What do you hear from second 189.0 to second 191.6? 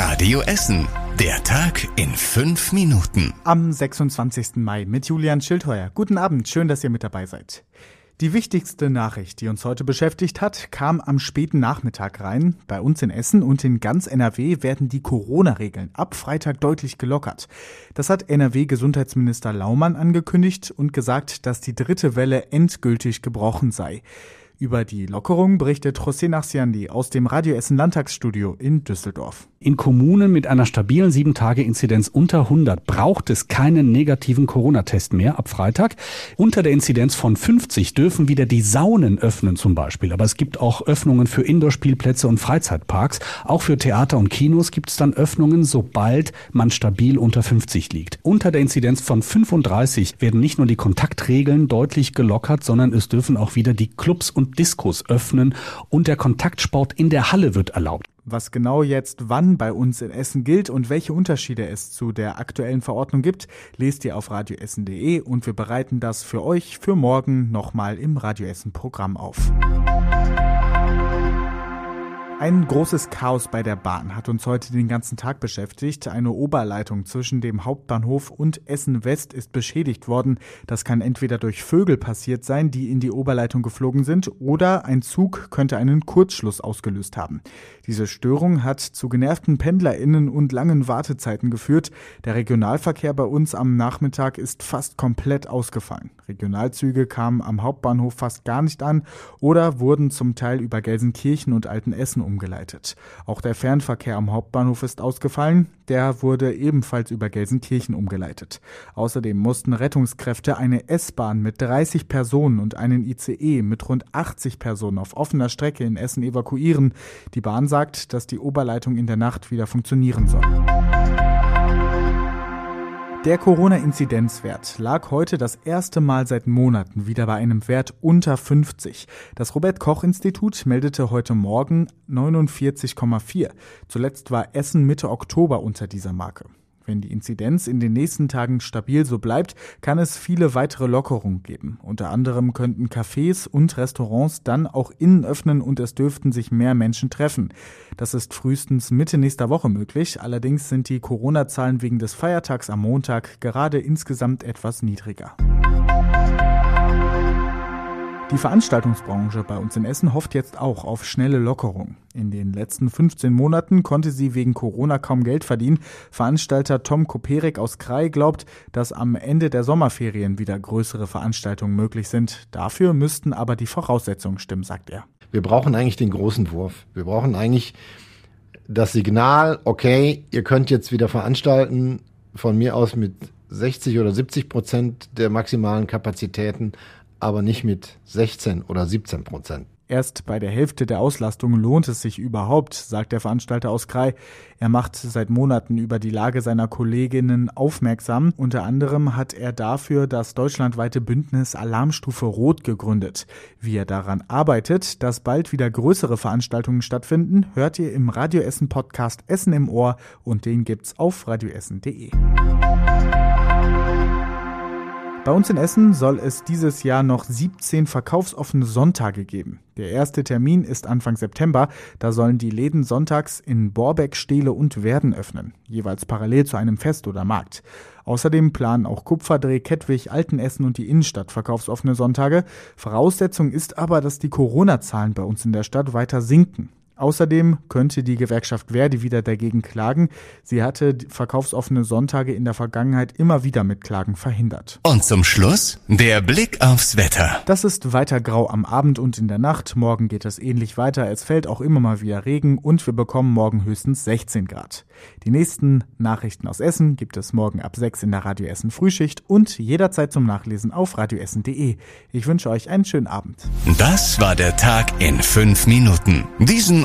Prozent. Erst bei der Hälfte der Auslastung